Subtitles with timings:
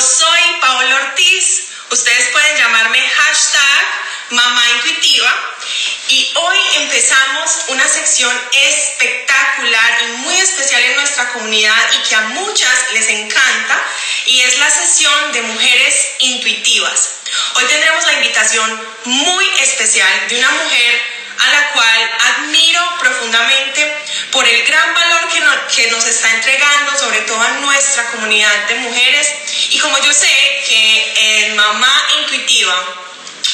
[0.00, 1.70] Soy Paola Ortiz.
[1.90, 3.84] Ustedes pueden llamarme hashtag
[4.30, 5.34] Mamá Intuitiva.
[6.08, 12.20] Y hoy empezamos una sección espectacular y muy especial en nuestra comunidad y que a
[12.28, 13.82] muchas les encanta.
[14.26, 17.14] Y es la sesión de mujeres intuitivas.
[17.56, 21.02] Hoy tendremos la invitación muy especial de una mujer
[21.40, 23.97] a la cual admiro profundamente
[24.30, 25.42] por el gran valor que,
[25.74, 29.34] que nos está entregando, sobre todo a nuestra comunidad de mujeres.
[29.70, 30.28] Y como yo sé
[30.66, 33.04] que en Mamá Intuitiva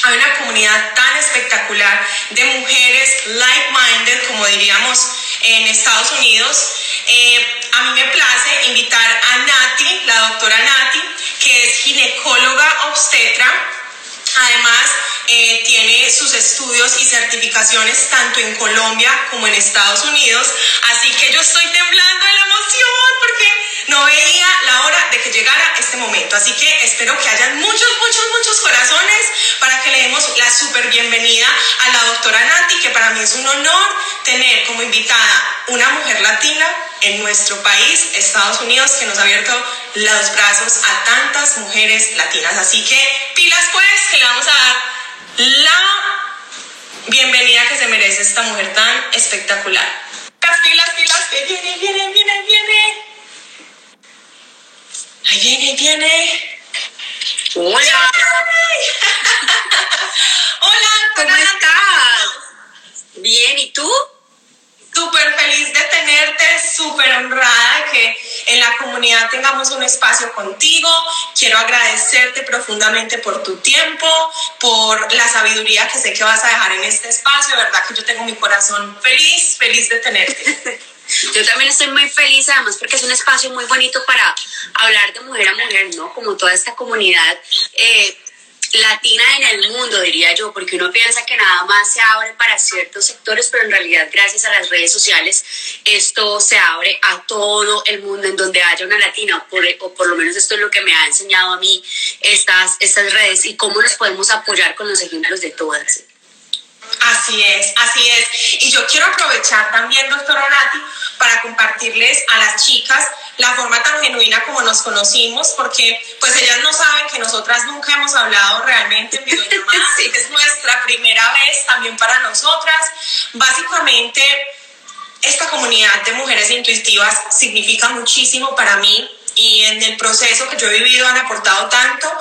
[0.03, 4.99] hay una comunidad tan espectacular de mujeres like-minded, como diríamos
[5.41, 6.73] en Estados Unidos,
[7.07, 11.01] eh, a mí me place invitar a Nati, la doctora Nati,
[11.39, 13.71] que es ginecóloga obstetra.
[14.37, 14.91] Además,
[15.27, 20.47] eh, tiene sus estudios y certificaciones tanto en Colombia como en Estados Unidos.
[20.91, 25.31] Así que yo estoy temblando de la emoción porque no veía la hora de que
[25.31, 26.35] llegara este momento.
[26.35, 30.87] Así que espero que hayan muchos, muchos, muchos corazones para que le demos la súper
[30.87, 31.47] bienvenida
[31.79, 36.21] a la doctora Nati, que para mí es un honor tener como invitada una mujer
[36.21, 36.67] latina
[37.01, 42.57] en nuestro país, Estados Unidos, que nos ha abierto los brazos a tantas mujeres latinas.
[42.57, 44.75] Así que pilas pues, que le vamos a dar
[45.37, 46.05] la
[47.07, 50.05] bienvenida que se merece esta mujer tan espectacular.
[50.41, 52.44] Las pilas, pilas, que viene, viene, viene.
[55.29, 56.61] Ahí viene, ahí viene.
[57.55, 58.11] Hola.
[60.61, 62.29] Hola, ¿cómo estás?
[63.15, 63.91] Bien, ¿y tú?
[64.95, 70.89] súper feliz de tenerte, súper honrada de que en la comunidad tengamos un espacio contigo.
[71.37, 74.07] Quiero agradecerte profundamente por tu tiempo,
[74.59, 77.55] por la sabiduría que sé que vas a dejar en este espacio.
[77.55, 80.79] De verdad que yo tengo mi corazón feliz, feliz de tenerte.
[81.33, 84.35] Yo también estoy muy feliz, además, porque es un espacio muy bonito para
[84.75, 86.13] hablar de mujer a mujer, ¿no?
[86.13, 87.39] Como toda esta comunidad.
[87.73, 88.17] Eh,
[88.73, 92.57] latina en el mundo, diría yo, porque uno piensa que nada más se abre para
[92.57, 95.43] ciertos sectores, pero en realidad gracias a las redes sociales
[95.85, 99.93] esto se abre a todo el mundo en donde haya una latina, o por, o
[99.93, 101.83] por lo menos esto es lo que me ha enseñado a mí
[102.21, 106.03] estas, estas redes y cómo nos podemos apoyar con los ejemplos de todas.
[107.01, 108.63] Así es, así es.
[108.63, 110.77] Y yo quiero aprovechar también, doctor Nati,
[111.17, 113.05] para compartirles a las chicas
[113.37, 117.93] la forma tan genuina como nos conocimos, porque pues ellas no saben que nosotras nunca
[117.93, 120.11] hemos hablado realmente en videollamada, sí.
[120.13, 122.91] es nuestra primera vez también para nosotras.
[123.33, 124.21] Básicamente,
[125.21, 130.67] esta comunidad de mujeres intuitivas significa muchísimo para mí y en el proceso que yo
[130.67, 132.11] he vivido han aportado tanto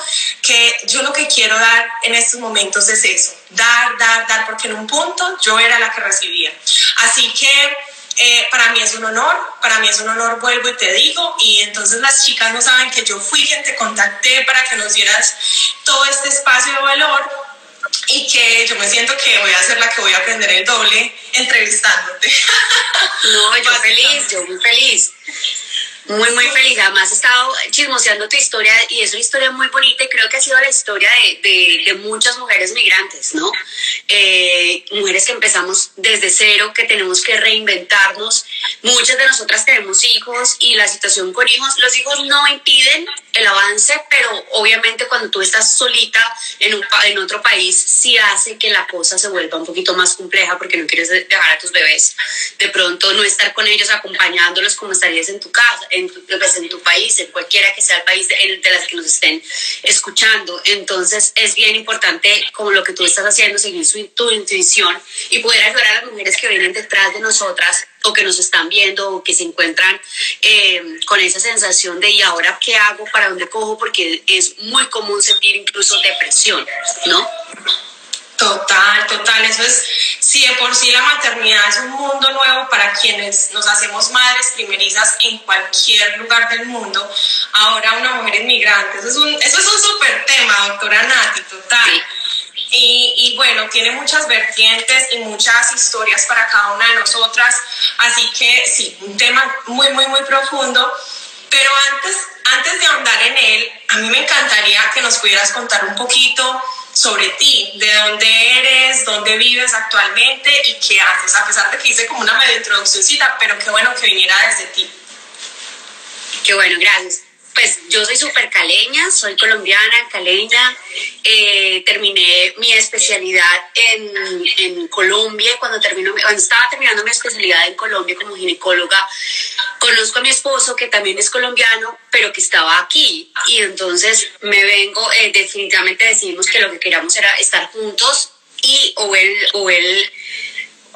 [0.42, 4.68] que yo lo que quiero dar en estos momentos es eso, dar, dar, dar, porque
[4.68, 6.52] en un punto yo era la que recibía.
[6.98, 7.76] Así que
[8.16, 11.36] eh, para mí es un honor, para mí es un honor, vuelvo y te digo,
[11.40, 14.94] y entonces las chicas no saben que yo fui quien te contacté para que nos
[14.94, 15.34] dieras
[15.84, 17.30] todo este espacio de valor
[18.08, 20.64] y que yo me siento que voy a ser la que voy a aprender el
[20.64, 22.32] doble entrevistándote.
[23.24, 25.12] No, yo feliz, yo muy feliz.
[26.06, 26.78] Muy, muy feliz.
[26.80, 30.36] Además, he estado chismoseando tu historia y es una historia muy bonita y creo que
[30.36, 31.08] ha sido la historia
[31.42, 33.50] de, de, muchas mujeres migrantes, ¿no?
[34.08, 38.44] Eh, mujeres que empezamos desde cero, que tenemos que reinventarnos.
[38.82, 43.46] Muchas de nosotras tenemos hijos y la situación con hijos, los hijos no impiden el
[43.46, 46.20] avance, pero obviamente cuando tú estás solita
[46.58, 50.14] en, un, en otro país, sí hace que la cosa se vuelva un poquito más
[50.14, 52.14] compleja porque no quieres dejar a tus bebés.
[52.58, 56.68] De pronto no estar con ellos acompañándolos como estarías en tu casa en, pues, en
[56.68, 59.42] tu país, en cualquiera que sea el país de, las que nos estén
[59.82, 60.60] escuchando.
[60.64, 64.96] Entonces es bien importante, como lo que tú estás haciendo, seguir su, tu intuición
[65.30, 68.68] y poder ayudar a las mujeres que vienen detrás de nosotras o que nos están
[68.68, 70.00] viendo o que se encuentran
[70.42, 73.04] eh, con esa sensación de ¿y ahora qué hago?
[73.12, 73.78] ¿Para dónde cojo?
[73.78, 76.66] Porque es muy común sentir incluso depresión,
[77.06, 77.28] ¿no?
[78.36, 79.44] Total, total.
[79.44, 79.86] Eso es,
[80.18, 84.52] si de por sí la maternidad es un mundo nuevo para quienes nos hacemos madres
[84.54, 87.08] primerizas en cualquier lugar del mundo,
[87.52, 88.98] ahora una mujer inmigrante.
[88.98, 91.90] Eso es un, eso es un súper tema, doctora Nati, total.
[91.90, 92.02] Sí.
[92.76, 97.56] Y, y, bueno, tiene muchas vertientes y muchas historias para cada una de nosotras.
[97.98, 100.92] Así que sí, un tema muy, muy, muy profundo.
[101.50, 102.16] Pero antes,
[102.56, 106.62] antes de ahondar en él, a mí me encantaría que nos pudieras contar un poquito
[106.94, 111.88] sobre ti, de dónde eres, dónde vives actualmente y qué haces, a pesar de que
[111.88, 114.90] hice como una medio introduccióncita, pero qué bueno que viniera desde ti.
[116.44, 117.33] Qué bueno, gracias.
[117.54, 120.76] Pues yo soy súper caleña, soy colombiana, caleña.
[121.22, 124.12] Eh, terminé mi especialidad en,
[124.58, 125.56] en Colombia.
[125.60, 129.08] Cuando, termino, cuando estaba terminando mi especialidad en Colombia como ginecóloga,
[129.78, 133.32] conozco a mi esposo que también es colombiano, pero que estaba aquí.
[133.46, 138.30] Y entonces me vengo, eh, definitivamente decidimos que lo que queríamos era estar juntos
[138.62, 140.12] y o él, o él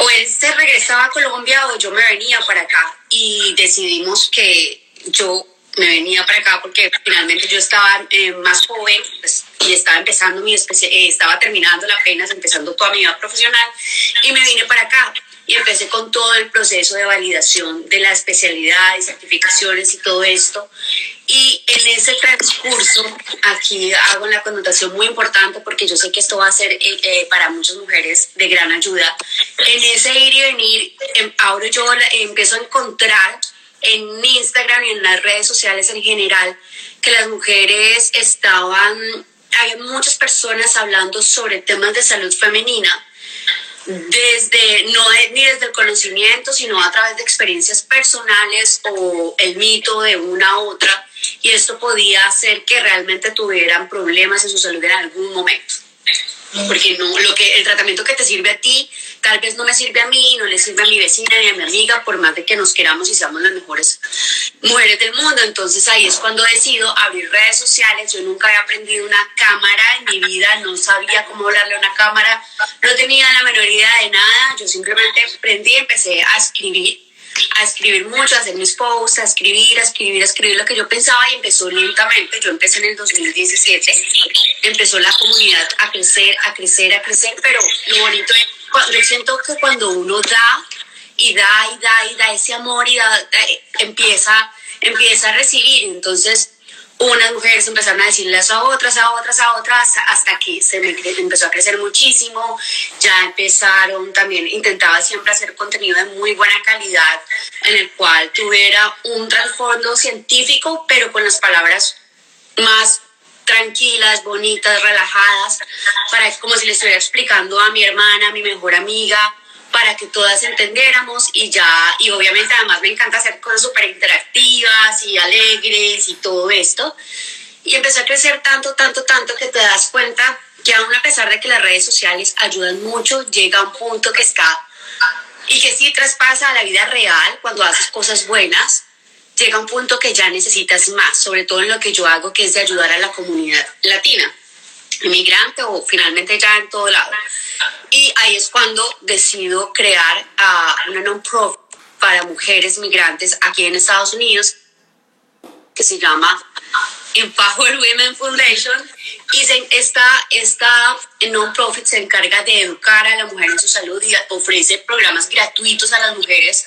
[0.01, 4.89] o él se regresaba a Colombia o yo me venía para acá y decidimos que
[5.07, 5.45] yo
[5.79, 10.43] me venía para acá porque finalmente yo estaba eh, más joven pues, y estaba empezando
[10.43, 13.67] mi eh, estaba terminando la apenas empezando toda mi vida profesional
[14.23, 15.15] y me vine para acá
[15.47, 20.23] y empecé con todo el proceso de validación de la especialidad y certificaciones y todo
[20.23, 20.69] esto
[21.27, 23.05] y en ese transcurso
[23.43, 27.27] aquí hago una connotación muy importante porque yo sé que esto va a ser eh,
[27.31, 29.17] para muchas mujeres de gran ayuda
[29.59, 33.41] en ese ir y venir em, ahora yo empiezo a encontrar
[33.81, 36.59] en Instagram y en las redes sociales en general
[37.01, 39.27] que las mujeres estaban,
[39.59, 43.05] hay muchas personas hablando sobre temas de salud femenina
[43.87, 45.03] desde no
[45.33, 50.51] ni desde el conocimiento sino a través de experiencias personales o el mito de una
[50.51, 51.09] a otra
[51.43, 55.75] y esto podía hacer que realmente tuvieran problemas en su salud en algún momento.
[56.67, 58.91] Porque no lo que el tratamiento que te sirve a ti
[59.23, 61.55] tal vez no me sirve a mí, no le sirve a mi vecina ni a
[61.55, 64.01] mi amiga, por más de que nos queramos y seamos las mejores
[64.63, 65.43] mujeres del mundo.
[65.43, 68.13] Entonces ahí es cuando decido abrir redes sociales.
[68.13, 71.95] Yo nunca había aprendido una cámara en mi vida, no sabía cómo hablarle a una
[71.95, 72.43] cámara,
[72.83, 74.57] no tenía la menor idea de nada.
[74.59, 77.09] Yo simplemente aprendí empecé a escribir
[77.57, 80.77] a escribir mucho, a hacer mis posts, a escribir, a escribir, a escribir lo que
[80.77, 82.41] yo pensaba y empezó lentamente.
[82.41, 83.93] Yo empecé en el 2017,
[84.63, 88.58] empezó la comunidad a crecer, a crecer, a crecer, pero lo bonito es
[88.93, 90.67] yo siento que cuando uno da
[91.17, 93.29] y da y da y da ese amor y da,
[93.81, 96.59] empieza, empieza a recibir, entonces
[96.99, 100.79] unas mujeres empezaron a decirles a otras, a otras, a otras, hasta que se
[101.19, 102.59] empezó a crecer muchísimo.
[103.01, 107.21] Ya empezaron también, intentaba siempre hacer contenido de muy buena calidad,
[107.63, 111.97] en el cual tuviera un trasfondo científico, pero con las palabras
[112.57, 113.01] más
[113.49, 115.59] tranquilas, bonitas, relajadas,
[116.11, 119.35] para como si le estuviera explicando a mi hermana, a mi mejor amiga,
[119.73, 125.03] para que todas entendiéramos y ya, y obviamente además me encanta hacer cosas súper interactivas
[125.05, 126.95] y alegres y todo esto.
[127.65, 131.29] Y empezó a crecer tanto, tanto, tanto que te das cuenta que aún a pesar
[131.31, 134.61] de que las redes sociales ayudan mucho, llega un punto que está
[135.49, 138.85] y que sí traspasa a la vida real cuando haces cosas buenas,
[139.39, 142.45] llega un punto que ya necesitas más, sobre todo en lo que yo hago, que
[142.45, 144.35] es de ayudar a la comunidad latina,
[145.03, 147.11] inmigrante o finalmente ya en todo lado.
[147.91, 151.61] Y ahí es cuando decido crear uh, una non-profit
[151.99, 154.57] para mujeres migrantes aquí en Estados Unidos,
[155.75, 156.45] que se llama
[157.15, 158.91] Empower Women Foundation.
[159.33, 159.41] Y
[159.71, 160.97] esta, esta
[161.31, 165.93] non-profit se encarga de educar a la mujer en su salud y ofrece programas gratuitos
[165.93, 166.67] a las mujeres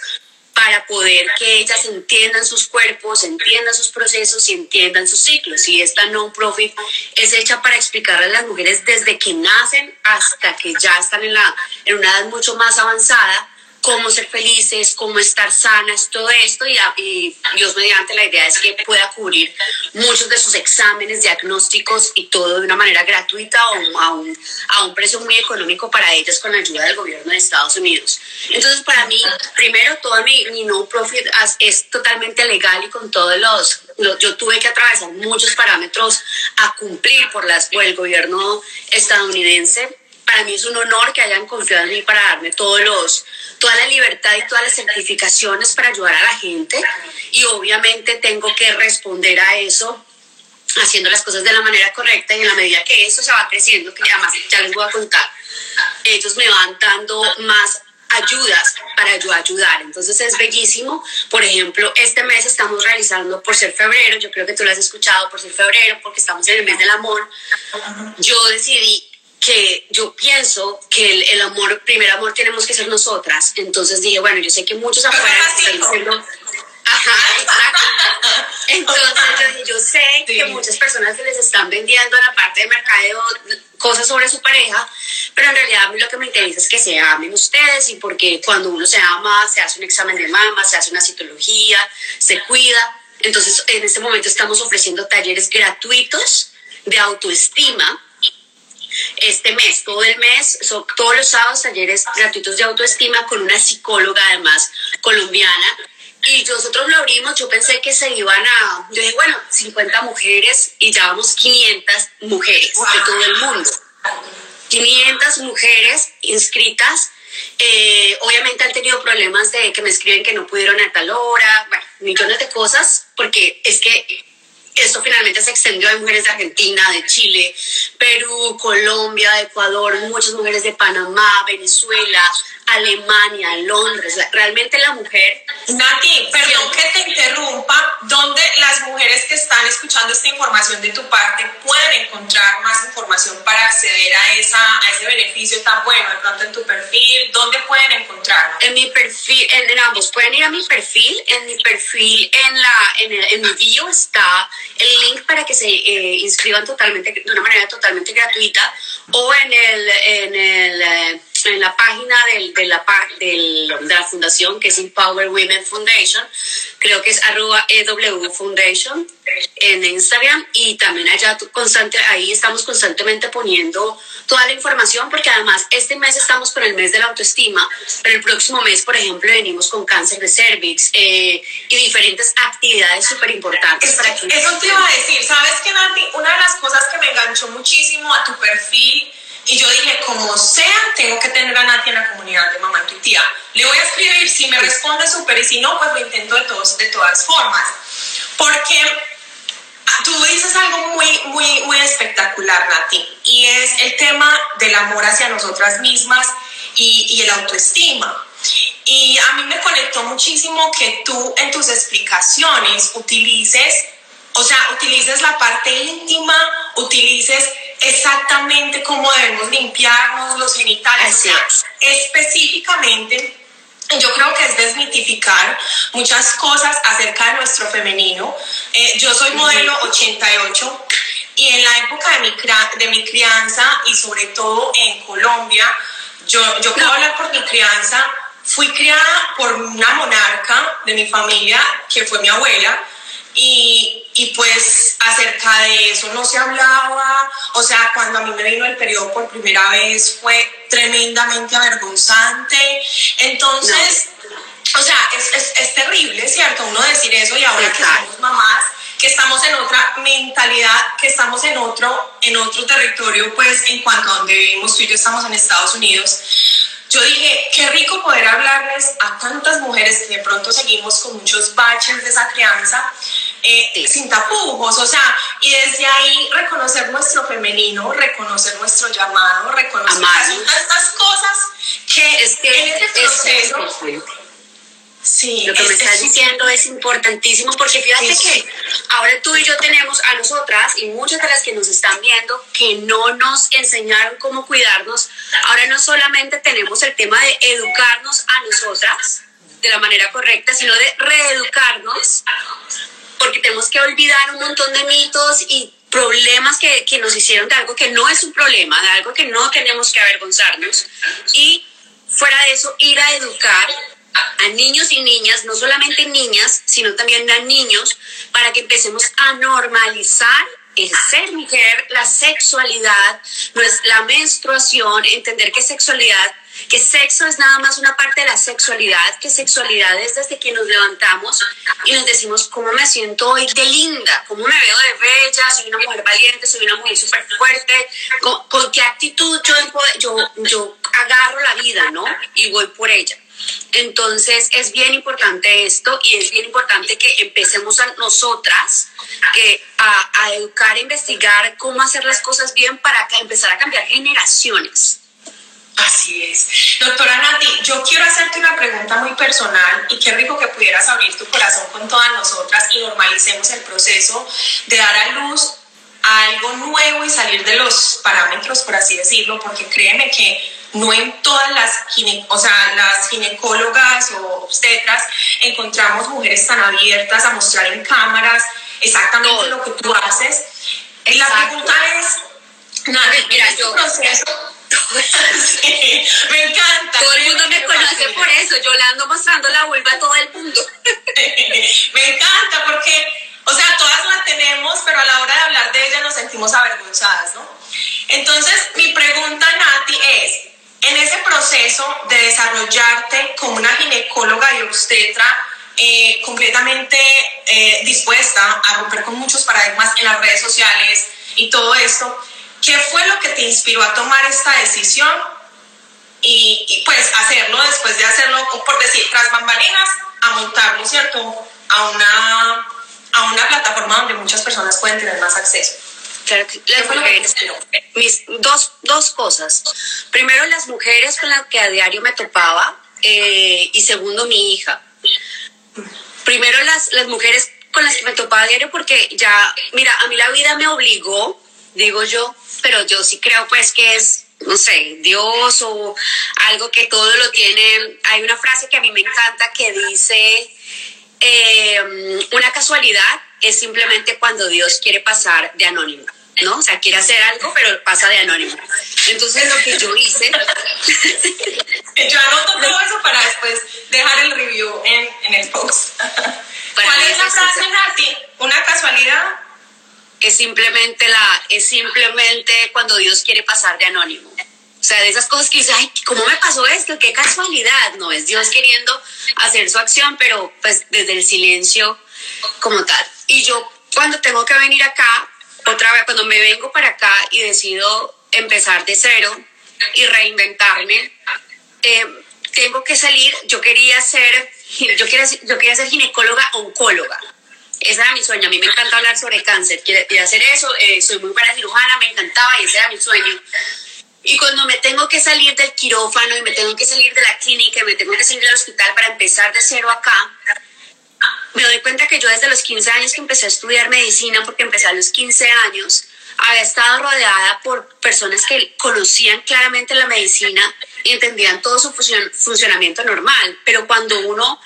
[0.53, 5.67] para poder que ellas entiendan sus cuerpos, entiendan sus procesos y entiendan sus ciclos.
[5.67, 6.73] Y esta non-profit
[7.15, 11.33] es hecha para explicarle a las mujeres desde que nacen hasta que ya están en,
[11.33, 11.55] la,
[11.85, 13.50] en una edad mucho más avanzada
[13.81, 16.65] cómo ser felices, cómo estar sanas, todo esto
[16.97, 19.53] y, Dios mediante la idea es que pueda cubrir
[19.93, 24.37] muchos de sus exámenes diagnósticos y todo de una manera gratuita o a un,
[24.69, 28.19] a un precio muy económico para ellas con la ayuda del gobierno de Estados Unidos.
[28.51, 29.21] Entonces para mí,
[29.55, 31.25] primero, todo mi, mi no profit
[31.59, 33.81] es totalmente legal y con todos los,
[34.19, 36.21] yo tuve que atravesar muchos parámetros
[36.57, 38.61] a cumplir por, las, por el gobierno
[38.91, 43.25] estadounidense para mí es un honor que hayan confiado en mí para darme todos los,
[43.59, 46.81] toda la libertad y todas las certificaciones para ayudar a la gente.
[47.31, 50.05] Y obviamente tengo que responder a eso
[50.81, 53.47] haciendo las cosas de la manera correcta y en la medida que eso se va
[53.49, 55.29] creciendo, que además ya les voy a contar,
[56.05, 59.81] ellos me van dando más ayudas para yo ayudar.
[59.81, 61.03] Entonces es bellísimo.
[61.29, 64.77] Por ejemplo, este mes estamos realizando por ser febrero, yo creo que tú lo has
[64.77, 67.29] escuchado por ser febrero, porque estamos en el mes del amor.
[68.17, 69.10] Yo decidí
[69.41, 73.53] que yo pienso que el, el, amor, primer amor tenemos que ser nosotras.
[73.55, 76.25] Entonces dije, bueno, yo sé que muchos afuera están diciendo,
[76.85, 77.79] ajá, exacto.
[78.67, 79.03] Entonces
[79.67, 83.19] yo, sé que muchas personas les están vendiendo en la parte de mercadeo
[83.79, 84.87] cosas sobre su pareja,
[85.33, 87.95] pero en realidad a mí lo que me interesa es que se amen ustedes y
[87.95, 91.89] porque cuando uno se ama, se hace un examen de mama, se hace una citología,
[92.19, 93.01] se cuida.
[93.21, 96.51] Entonces en este momento estamos ofreciendo talleres gratuitos
[96.85, 97.99] de autoestima
[99.17, 103.59] este mes, todo el mes, son todos los sábados talleres gratuitos de autoestima con una
[103.59, 104.71] psicóloga además
[105.01, 105.77] colombiana
[106.23, 110.73] y nosotros lo abrimos, yo pensé que se iban a, yo dije, bueno, 50 mujeres
[110.79, 113.69] y ya vamos 500 mujeres de todo el mundo.
[114.69, 117.11] 500 mujeres inscritas.
[117.57, 121.65] Eh, obviamente han tenido problemas de que me escriben que no pudieron a tal hora,
[121.69, 124.25] bueno, millones de cosas, porque es que
[124.75, 127.55] esto finalmente se extendió a mujeres de Argentina, de Chile,
[127.97, 132.23] Perú, Colombia, Ecuador, muchas mujeres de Panamá, Venezuela,
[132.67, 134.15] Alemania, Londres.
[134.31, 135.45] Realmente la mujer...
[135.67, 141.07] Nati, perdón que te interrumpa, ¿dónde las mujeres que están escuchando esta información de tu
[141.09, 146.09] parte pueden encontrar más información para acceder a, esa, a ese beneficio tan bueno?
[146.09, 148.57] De pronto en tu perfil, ¿dónde pueden encontrarlo?
[148.61, 152.93] En mi perfil, en, ambos, pueden ir a mi perfil, en mi perfil, en, la,
[152.99, 154.49] en, el, en mi bio está
[154.79, 158.73] el link para que se eh, inscriban totalmente, de una manera totalmente gratuita,
[159.11, 159.89] o en el...
[160.05, 162.85] En el eh, en la página del, de, la,
[163.19, 166.27] del, de la fundación, que es Empower Women Foundation,
[166.79, 169.07] creo que es arroba EW Foundation
[169.55, 175.65] en Instagram y también allá constante, ahí estamos constantemente poniendo toda la información porque además
[175.71, 177.67] este mes estamos con el mes de la autoestima,
[178.03, 183.05] pero el próximo mes, por ejemplo, venimos con cáncer de cervix eh, y diferentes actividades
[183.05, 183.97] súper importantes.
[184.21, 184.27] Que...
[184.27, 186.01] Eso te iba a decir, ¿sabes qué, Nati?
[186.15, 189.11] Una de las cosas que me enganchó muchísimo a tu perfil
[189.45, 192.79] y yo dije, como sea, tengo que tener a Nati en la comunidad de mamá
[192.81, 193.23] intuitiva.
[193.53, 196.41] Le voy a escribir, si me responde súper y si no, pues lo intento de,
[196.41, 197.67] todos, de todas formas.
[198.37, 198.79] Porque
[200.03, 205.29] tú dices algo muy, muy, muy espectacular, Nati, y es el tema del amor hacia
[205.29, 206.27] nosotras mismas
[206.75, 208.25] y, y el autoestima.
[208.85, 213.85] Y a mí me conectó muchísimo que tú en tus explicaciones utilices,
[214.33, 216.35] o sea, utilices la parte íntima,
[216.75, 217.49] utilices
[217.81, 221.25] exactamente cómo debemos limpiarnos los genitales.
[221.79, 223.37] Específicamente,
[223.99, 225.57] yo creo que es desmitificar
[225.93, 228.35] muchas cosas acerca de nuestro femenino.
[228.73, 230.85] Eh, yo soy modelo 88
[231.35, 232.35] y en la época de mi,
[232.77, 235.67] de mi crianza y sobre todo en Colombia,
[236.27, 238.05] yo, yo puedo hablar por mi crianza,
[238.43, 241.59] fui criada por una monarca de mi familia,
[241.89, 242.83] que fue mi abuela,
[243.33, 248.43] y, y, pues acerca de eso no se hablaba, o sea, cuando a mí me
[248.43, 252.81] vino el periodo por primera vez fue tremendamente avergonzante,
[253.17, 254.09] entonces,
[254.77, 256.65] o sea, es, es, es, terrible, ¿cierto?
[256.65, 258.63] Uno decir eso y ahora que somos mamás,
[259.01, 264.11] que estamos en otra mentalidad, que estamos en otro, en otro territorio, pues en cuanto
[264.11, 266.21] a donde vivimos, tú y yo estamos en Estados Unidos,
[266.91, 271.55] yo dije, qué rico poder hablarles a tantas mujeres que de pronto seguimos con muchos
[271.55, 272.91] baches de esa crianza,
[273.43, 280.05] eh, sin tapujos, o sea, y desde ahí reconocer nuestro femenino, reconocer nuestro llamado, reconocer
[280.45, 281.37] tantas cosas
[281.93, 284.01] que, es que en este proceso...
[285.03, 288.45] Sí, lo que me estás diciendo es importantísimo porque fíjate que
[288.89, 292.45] ahora tú y yo tenemos a nosotras y muchas de las que nos están viendo
[292.53, 295.09] que no nos enseñaron cómo cuidarnos.
[295.43, 299.23] Ahora no solamente tenemos el tema de educarnos a nosotras
[299.61, 302.23] de la manera correcta, sino de reeducarnos
[303.21, 307.55] porque tenemos que olvidar un montón de mitos y problemas que, que nos hicieron de
[307.55, 310.87] algo que no es un problema, de algo que no tenemos que avergonzarnos.
[311.33, 311.63] Y
[312.09, 313.69] fuera de eso ir a educar
[314.39, 317.95] a niños y niñas, no solamente niñas, sino también a niños,
[318.31, 320.47] para que empecemos a normalizar
[320.83, 323.21] el ser mujer, la sexualidad,
[323.85, 326.33] la menstruación, entender que sexualidad,
[326.69, 330.51] que sexo es nada más una parte de la sexualidad, que sexualidad es desde que
[330.51, 331.39] nos levantamos
[331.85, 335.69] y nos decimos cómo me siento hoy de linda, cómo me veo de bella, soy
[335.69, 337.73] una mujer valiente, soy una mujer súper fuerte,
[338.49, 339.55] con, qué actitud yo,
[339.99, 342.05] yo, yo agarro la vida, ¿no?
[342.35, 343.17] Y voy por ella.
[343.73, 348.87] Entonces es bien importante esto y es bien importante que empecemos a nosotras
[349.77, 355.01] a, a educar, a investigar cómo hacer las cosas bien para empezar a cambiar generaciones.
[355.77, 356.47] Así es.
[356.79, 361.17] Doctora Nati, yo quiero hacerte una pregunta muy personal y qué rico que pudieras abrir
[361.17, 364.27] tu corazón con todas nosotras y normalicemos el proceso
[364.67, 365.53] de dar a luz
[366.03, 370.93] a algo nuevo y salir de los parámetros, por así decirlo, porque créeme que no
[370.93, 371.71] en todas las,
[372.29, 375.03] o sea, las ginecólogas o obstetras
[375.41, 378.43] encontramos mujeres tan abiertas a mostrar en cámaras
[378.79, 380.45] exactamente lo que tú haces.
[381.05, 383.73] Y La pregunta es, nada, mira, este yo...
[383.73, 384.23] Proceso,
[386.29, 386.99] me encanta.
[386.99, 390.15] Todo el mundo me conoce por eso, yo le ando mostrando la vulva a todo
[390.15, 390.61] el mundo.
[391.93, 393.07] me encanta porque,
[393.45, 396.53] o sea, todas la tenemos, pero a la hora de hablar de ella nos sentimos
[396.53, 397.47] avergonzadas, ¿no?
[398.09, 400.50] Entonces, mi pregunta, Nati, es,
[400.81, 405.47] en ese proceso de desarrollarte como una ginecóloga y obstetra
[405.77, 406.97] eh, completamente
[407.45, 412.19] eh, dispuesta a romper con muchos paradigmas en las redes sociales y todo esto.
[412.61, 415.11] ¿Qué fue lo que te inspiró a tomar esta decisión
[416.21, 419.89] y, pues hacerlo después de hacerlo, por decir, tras bambalinas,
[420.21, 421.47] a montarlo, ¿cierto?
[421.69, 422.67] A una,
[423.13, 425.73] a una plataforma donde muchas personas pueden tener más acceso.
[426.25, 427.35] Claro que las mujeres,
[427.95, 429.63] mis dos, dos cosas.
[430.11, 434.81] Primero, las mujeres con las que a diario me topaba eh, y segundo, mi hija.
[436.23, 440.07] Primero, las, las mujeres con las que me topaba a diario porque ya, mira, a
[440.07, 441.41] mí la vida me obligó,
[441.73, 445.95] digo yo, pero yo sí creo pues que es no sé, Dios o
[446.47, 447.99] algo que todo lo tiene.
[448.05, 450.51] Hay una frase que a mí me encanta que dice,
[451.19, 456.05] eh, una casualidad es simplemente cuando Dios quiere pasar de anónimo.
[456.41, 456.57] ¿no?
[456.57, 458.57] O sea, quiere hacer algo, pero pasa de anónimo.
[459.09, 460.31] Entonces, lo que yo hice.
[462.09, 466.01] yo anoto todo eso para después dejar el review en, en el post.
[466.73, 468.17] ¿Cuál es la frase, Nati?
[468.39, 469.35] ¿Una casualidad?
[470.19, 474.29] Es simplemente, la, es simplemente cuando Dios quiere pasar de anónimo.
[474.29, 476.97] O sea, de esas cosas que dice, ay, ¿cómo me pasó esto?
[476.97, 477.93] Qué casualidad.
[477.97, 478.99] No, es Dios queriendo
[479.35, 481.99] hacer su acción, pero pues desde el silencio
[482.59, 483.05] como tal.
[483.31, 485.29] Y yo cuando tengo que venir acá,
[485.65, 489.33] otra vez, cuando me vengo para acá y decido empezar de cero
[489.93, 491.13] y reinventarme,
[491.81, 492.05] eh,
[492.53, 494.51] tengo que salir, yo quería ser,
[494.97, 497.17] yo quería, yo quería ser ginecóloga oncóloga.
[497.79, 498.47] Ese era mi sueño.
[498.47, 499.81] A mí me encanta hablar sobre cáncer.
[499.81, 500.67] Quería hacer eso.
[500.79, 503.41] Eh, soy muy buena cirujana, me encantaba y ese era mi sueño.
[504.23, 507.37] Y cuando me tengo que salir del quirófano y me tengo que salir de la
[507.39, 510.31] clínica me tengo que salir del hospital para empezar de cero acá,
[511.53, 514.63] me doy cuenta que yo desde los 15 años que empecé a estudiar medicina, porque
[514.63, 516.05] empecé a los 15 años,
[516.37, 520.61] había estado rodeada por personas que conocían claramente la medicina
[521.03, 523.59] y entendían todo su funcionamiento normal.
[523.65, 524.59] Pero cuando uno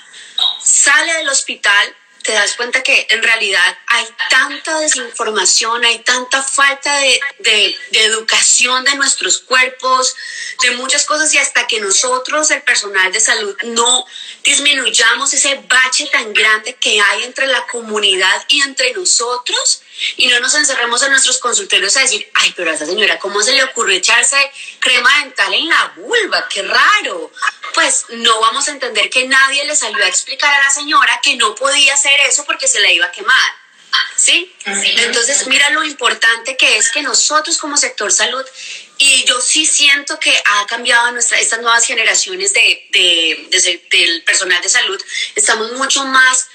[0.62, 1.94] sale del hospital,
[2.26, 8.84] te das cuenta que en realidad hay tanta desinformación, hay tanta falta de, de, educación
[8.84, 10.16] de nuestros cuerpos,
[10.62, 14.04] de muchas cosas y hasta que nosotros, el personal de salud, no
[14.42, 19.82] disminuyamos ese bache tan grande que hay entre la comunidad y entre nosotros
[20.16, 23.42] y no nos encerremos en nuestros consultorios a decir, ay, pero a esta señora, ¿cómo
[23.42, 24.36] se le ocurrió echarse
[24.78, 26.48] crema dental en la vulva?
[26.48, 27.32] ¡Qué raro!
[27.74, 31.36] Pues no vamos a entender que nadie le salió a explicar a la señora que
[31.36, 33.52] no podía hacer eso porque se la iba a quemar.
[34.16, 34.54] ¿Sí?
[34.64, 38.44] Entonces, mira lo importante que es que nosotros como sector salud,
[38.98, 44.60] y yo sí siento que ha cambiado nuestra, estas nuevas generaciones de, de, del personal
[44.62, 45.02] de salud,
[45.34, 46.48] estamos mucho más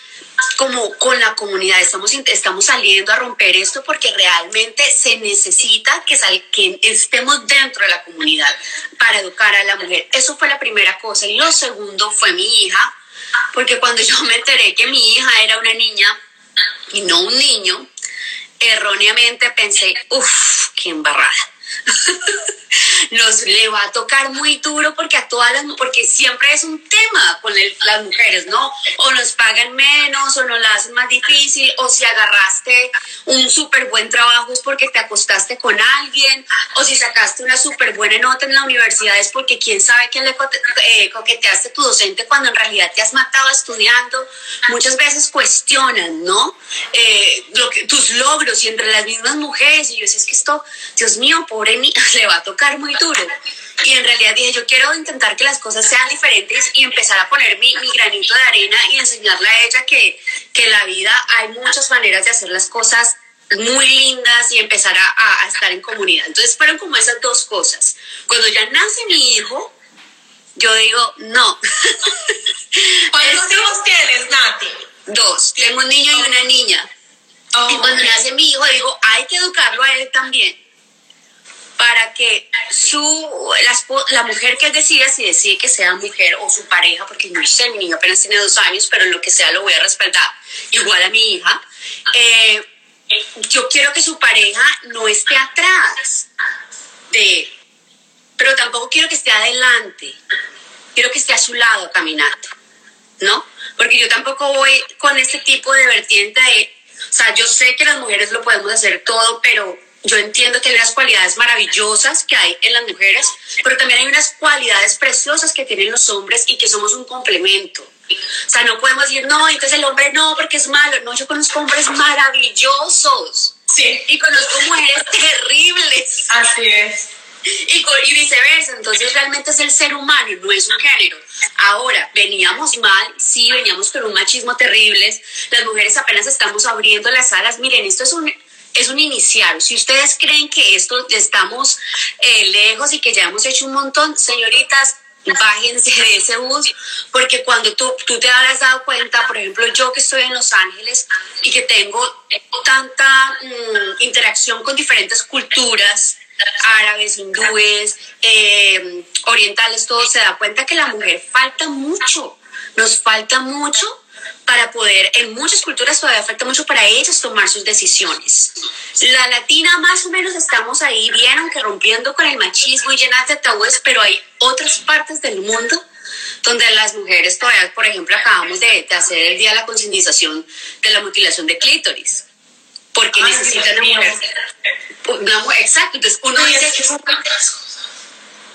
[0.57, 6.17] como con la comunidad, estamos, estamos saliendo a romper esto porque realmente se necesita que,
[6.17, 8.55] sal, que estemos dentro de la comunidad
[8.97, 10.07] para educar a la mujer.
[10.11, 11.27] Eso fue la primera cosa.
[11.27, 12.95] Y lo segundo fue mi hija,
[13.53, 16.19] porque cuando yo me enteré que mi hija era una niña
[16.93, 17.87] y no un niño,
[18.59, 21.31] erróneamente pensé, uff, qué embarrada.
[23.11, 26.81] nos le va a tocar muy duro porque a todas las porque siempre es un
[26.87, 27.53] tema con
[27.85, 28.71] las mujeres, ¿no?
[28.97, 32.91] O nos pagan menos o nos la hacen más difícil o si agarraste
[33.25, 36.45] un súper buen trabajo es porque te acostaste con alguien
[36.75, 40.25] o si sacaste una súper buena nota en la universidad es porque quién sabe quién
[40.25, 40.35] le
[40.85, 44.27] eh, coqueteaste tu docente cuando en realidad te has matado estudiando.
[44.69, 46.55] Muchas veces cuestionan, ¿no?
[46.93, 50.33] Eh, lo que, tus logros y entre las mismas mujeres y yo decía, es que
[50.33, 50.63] esto,
[50.95, 53.27] Dios mío, pobre mí, le va a tocar muy duro.
[53.83, 57.27] Y en realidad dije, yo quiero intentar que las cosas sean diferentes y empezar a
[57.29, 60.21] poner mi, mi granito de arena y enseñarle a ella que,
[60.53, 63.17] que en la vida hay muchas maneras de hacer las cosas
[63.57, 66.27] muy lindas y empezar a, a, estar en comunidad.
[66.27, 67.97] Entonces fueron como esas dos cosas.
[68.27, 69.73] Cuando ya nace mi hijo,
[70.55, 71.59] yo digo, no.
[73.11, 74.67] ¿Cuántos este, hijos tienes, Nati?
[75.07, 75.53] Dos.
[75.55, 76.89] Tengo un niño y una niña.
[77.71, 80.70] y cuando nace mi hijo, digo, hay que educarlo a él también
[81.81, 83.49] para que su,
[84.11, 87.71] la, mujer que decida, si decide que sea mujer o su pareja, porque no sé,
[87.71, 90.27] mi niño apenas tiene dos años, pero en lo que sea lo voy a respaldar,
[90.69, 91.61] igual a mi hija,
[92.13, 92.63] eh,
[93.49, 96.27] yo quiero que su pareja no esté atrás
[97.13, 97.53] de él,
[98.37, 100.13] pero tampoco quiero que esté adelante,
[100.93, 102.47] quiero que esté a su lado caminando,
[103.21, 103.43] ¿no?
[103.75, 106.75] Porque yo tampoco voy con ese tipo de vertiente de,
[107.09, 110.69] o sea, yo sé que las mujeres lo podemos hacer todo, pero yo entiendo que
[110.69, 113.27] hay unas cualidades maravillosas que hay en las mujeres,
[113.63, 117.83] pero también hay unas cualidades preciosas que tienen los hombres y que somos un complemento.
[117.83, 120.99] O sea, no podemos decir, no, entonces el hombre no, porque es malo.
[121.03, 123.55] No, yo conozco hombres maravillosos.
[123.73, 124.01] Sí.
[124.07, 126.25] Y conozco mujeres terribles.
[126.29, 127.09] Así es.
[127.43, 128.73] y, y, viceversa.
[128.77, 131.17] Entonces realmente es el ser humano, no es un género.
[131.57, 135.23] Ahora, veníamos mal, sí, veníamos con un machismo terrible.
[135.51, 137.59] Las mujeres apenas estamos abriendo las alas.
[137.59, 138.31] Miren, esto es un,
[138.73, 139.61] es un inicial.
[139.61, 141.77] Si ustedes creen que esto estamos
[142.19, 146.73] eh, lejos y que ya hemos hecho un montón, señoritas, bájense de ese bus,
[147.11, 150.51] porque cuando tú, tú te habrás dado cuenta, por ejemplo, yo que estoy en Los
[150.53, 151.07] Ángeles
[151.43, 152.25] y que tengo
[152.63, 156.17] tanta mm, interacción con diferentes culturas,
[156.63, 162.37] árabes, hindúes, eh, orientales, todo, se da cuenta que la mujer falta mucho,
[162.75, 164.01] nos falta mucho
[164.45, 168.53] para poder, en muchas culturas todavía falta mucho para ellas tomar sus decisiones.
[169.01, 173.27] La latina más o menos estamos ahí bien, aunque rompiendo con el machismo y llenas
[173.27, 175.81] de tabúes, pero hay otras partes del mundo
[176.43, 180.45] donde las mujeres todavía, por ejemplo, acabamos de, hacer el día de la concientización
[180.81, 182.25] de la mutilación de clítoris,
[182.93, 183.77] porque necesitan
[185.07, 186.71] una mujer, exacto, entonces uno dice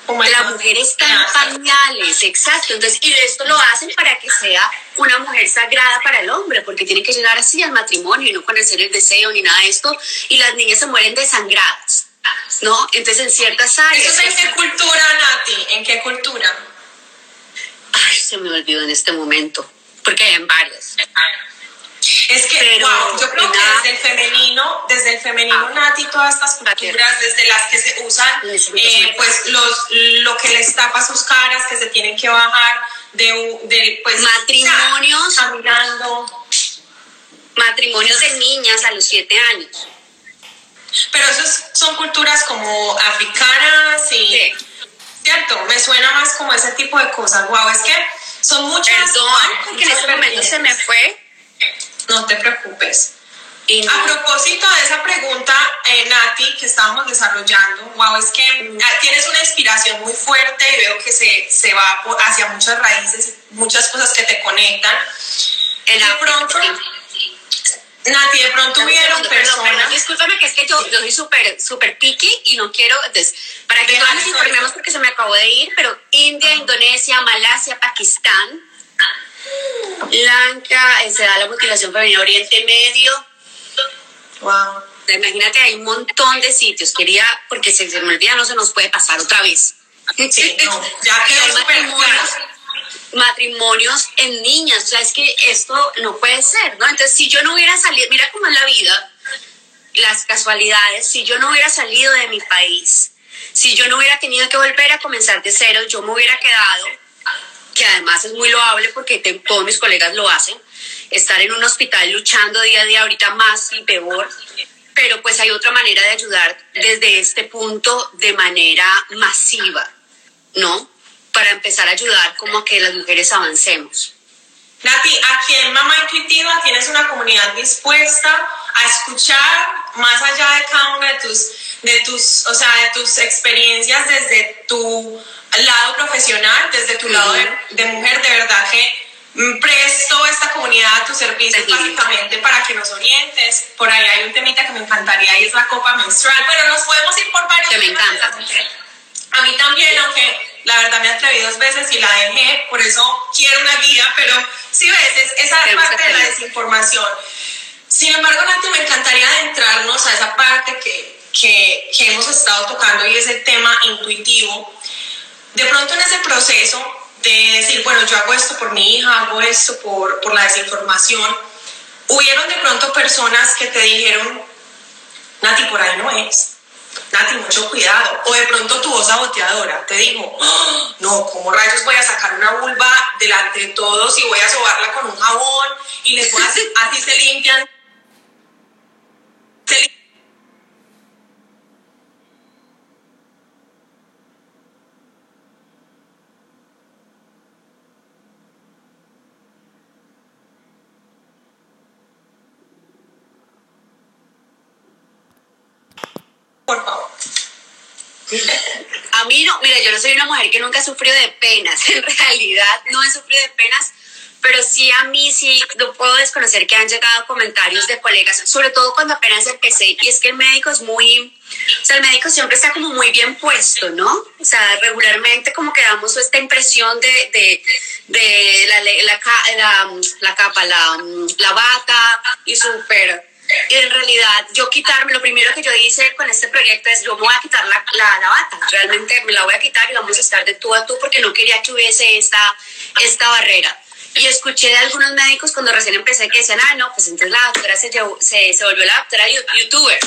[0.08, 2.74] la mujer está en pañales, exacto.
[2.74, 6.84] Entonces, y esto lo hacen para que sea una mujer sagrada para el hombre, porque
[6.84, 9.96] tienen que llegar así al matrimonio y no conocer el deseo ni nada de esto.
[10.28, 12.06] Y las niñas se mueren desangradas,
[12.62, 12.88] ¿no?
[12.92, 14.18] Entonces, en ciertas áreas.
[14.18, 15.66] ¿Eso en qué cultura, Nati?
[15.74, 16.56] ¿En qué cultura?
[17.92, 19.68] Ay, se me olvidó en este momento,
[20.04, 20.96] porque hay en varias.
[22.28, 25.74] Es que, wow, yo creo que desde el femenino, desde el femenino, ah.
[25.74, 30.74] Nati, todas estas culturas, desde las que se usan, eh, pues los, lo que les
[30.74, 32.80] tapa sus caras, que se tienen que bajar,
[33.12, 36.46] de, de pues, matrimonios, caminando.
[37.56, 39.88] Matrimonios de niñas a los siete años.
[41.10, 44.52] Pero esas son culturas como africanas y...
[45.22, 45.60] ¿Cierto?
[45.64, 47.48] Me suena más como ese tipo de cosas.
[47.48, 48.06] Wow, es que
[48.42, 49.10] son muchas...
[49.10, 49.32] Perdón,
[49.64, 51.26] porque en este momento se me fue
[52.08, 53.12] no te preocupes.
[53.68, 55.52] A propósito de esa pregunta,
[55.86, 60.76] eh, Nati, que estábamos desarrollando, wow, es que ah, tienes una inspiración muy fuerte y
[60.82, 64.96] veo que se, se va hacia muchas raíces, muchas cosas que te conectan.
[65.84, 66.60] de pronto,
[68.04, 69.90] Nati, de pronto hubieron personas...
[69.90, 73.34] discúlpame que es que yo, yo soy súper super picky y no quiero, entonces,
[73.66, 77.80] para que todos nos informemos porque se me acabó de ir, pero India, Indonesia, Malasia,
[77.80, 78.62] Pakistán,
[80.10, 83.26] Lanka, se da la mutilación femenina Oriente Medio.
[84.40, 84.82] Wow.
[85.08, 86.92] Imagínate, hay un montón de sitios.
[86.92, 89.74] Quería, porque se, se me olvida, no se nos puede pasar otra vez.
[90.30, 92.30] Sí, no, ya que hay matrimonios,
[93.14, 94.84] matrimonios en niñas.
[94.84, 96.86] O sea, es que esto no puede ser, ¿no?
[96.88, 99.12] Entonces, si yo no hubiera salido, mira cómo es la vida,
[99.94, 103.12] las casualidades, si yo no hubiera salido de mi país,
[103.52, 106.86] si yo no hubiera tenido que volver a comenzar de cero, yo me hubiera quedado
[107.76, 110.56] que además es muy loable porque todos mis colegas lo hacen,
[111.10, 114.28] estar en un hospital luchando día a día, ahorita más y peor,
[114.94, 119.86] pero pues hay otra manera de ayudar desde este punto de manera masiva,
[120.54, 120.90] ¿no?
[121.32, 124.14] Para empezar a ayudar como a que las mujeres avancemos.
[124.82, 130.96] Nati, aquí en Mamá Intuitiva tienes una comunidad dispuesta a escuchar más allá de cada
[130.96, 135.22] una de tus, de tus, o sea, de tus experiencias desde tu
[135.64, 139.06] lado profesional, desde tu lado de, mujer, de verdad que
[139.60, 143.68] presto esta comunidad a tu servicio básicamente para que nos orientes.
[143.76, 146.36] Por ahí hay un temita que me encantaría y es la copa menstrual.
[146.46, 148.38] Bueno, nos podemos ir por varios que me encanta.
[149.32, 153.02] A mí también, aunque la verdad me atreví dos veces y la dejé, por eso
[153.36, 154.34] quiero una guía, pero
[154.70, 157.06] sí ves, esa parte de la desinformación.
[157.88, 163.06] Sin embargo, Nati, me encantaría adentrarnos a esa parte que, que, que hemos estado tocando
[163.06, 164.75] y es el tema intuitivo
[165.56, 166.84] de pronto en ese proceso
[167.22, 171.36] de decir, bueno, yo hago esto por mi hija, hago esto por, por la desinformación,
[172.08, 174.42] hubieron de pronto personas que te dijeron,
[175.40, 176.56] Nati, por ahí no es.
[177.10, 178.22] Nati, mucho cuidado.
[178.26, 180.94] O de pronto tu voz saboteadora te dijo, ¡Ah!
[181.00, 184.92] no, ¿cómo rayos voy a sacar una vulva delante de todos y voy a sobarla
[184.92, 185.68] con un jabón
[186.04, 187.68] y les voy a así se limpian?
[206.66, 207.10] Por favor.
[209.12, 211.80] A mí no, mira, yo no soy una mujer que nunca ha sufrido de penas,
[211.88, 213.92] en realidad no he sufrido de penas,
[214.40, 218.70] pero sí a mí sí no puedo desconocer que han llegado comentarios de colegas, sobre
[218.70, 221.36] todo cuando apenas empecé, y es que el médico es muy,
[221.82, 224.12] o sea, el médico siempre está como muy bien puesto, ¿no?
[224.38, 227.62] O sea, regularmente como que damos esta impresión de, de,
[228.08, 228.92] de la, la,
[229.56, 230.98] la, la, capa, la,
[231.38, 233.35] la bata, y súper
[233.68, 237.14] Y en realidad yo quitarme, lo primero que yo hice con este proyecto es yo
[237.14, 239.94] me voy a quitar la, la, la, bata, realmente me la voy a quitar y
[239.94, 242.56] vamos a estar de tú a tú porque no quería que hubiese esta,
[243.00, 243.80] esta barrera.
[244.14, 247.44] Y escuché de algunos médicos cuando recién empecé que decían, ah, no, pues entonces la
[247.52, 249.98] doctora se, se, se volvió la doctora youtuber,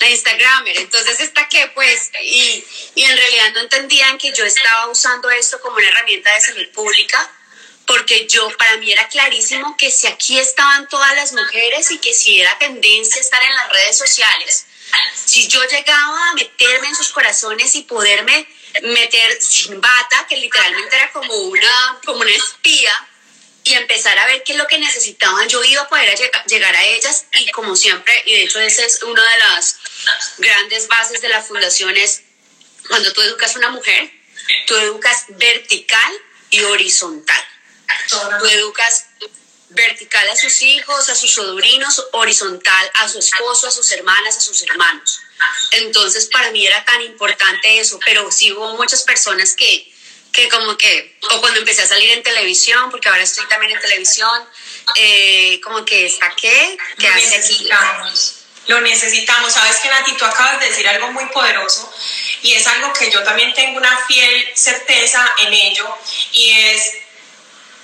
[0.00, 0.76] la instagramer.
[0.78, 1.70] Entonces, ¿está qué?
[1.72, 2.64] Pues, y,
[2.96, 6.68] y en realidad no entendían que yo estaba usando esto como una herramienta de salud
[6.72, 7.30] pública
[7.86, 12.14] porque yo, para mí era clarísimo que si aquí estaban todas las mujeres y que
[12.14, 14.66] si era tendencia estar en las redes sociales,
[15.24, 18.46] si yo llegaba a meterme en sus corazones y poderme
[18.82, 23.08] meter sin bata, que literalmente era como una, como una espía,
[23.64, 26.84] y empezar a ver qué es lo que necesitaban, yo iba a poder llegar a
[26.84, 29.76] ellas y como siempre, y de hecho esa es una de las
[30.38, 32.22] grandes bases de la fundación es
[32.88, 34.10] cuando tú educas a una mujer,
[34.66, 36.12] tú educas vertical
[36.50, 37.51] y horizontal.
[38.08, 39.06] Tú educas
[39.74, 44.40] vertical a sus hijos, a sus sobrinos, horizontal a su esposo, a sus hermanas, a
[44.40, 45.20] sus hermanos.
[45.72, 49.92] Entonces para mí era tan importante eso, pero sí hubo muchas personas que,
[50.32, 53.80] que como que, o cuando empecé a salir en televisión, porque ahora estoy también en
[53.80, 54.48] televisión,
[54.96, 58.34] eh, como que está qué, que Lo necesitamos.
[58.66, 59.52] Lo necesitamos.
[59.52, 61.92] Sabes que Nati, tú acabas de decir algo muy poderoso
[62.42, 65.96] y es algo que yo también tengo una fiel certeza en ello
[66.30, 67.01] y es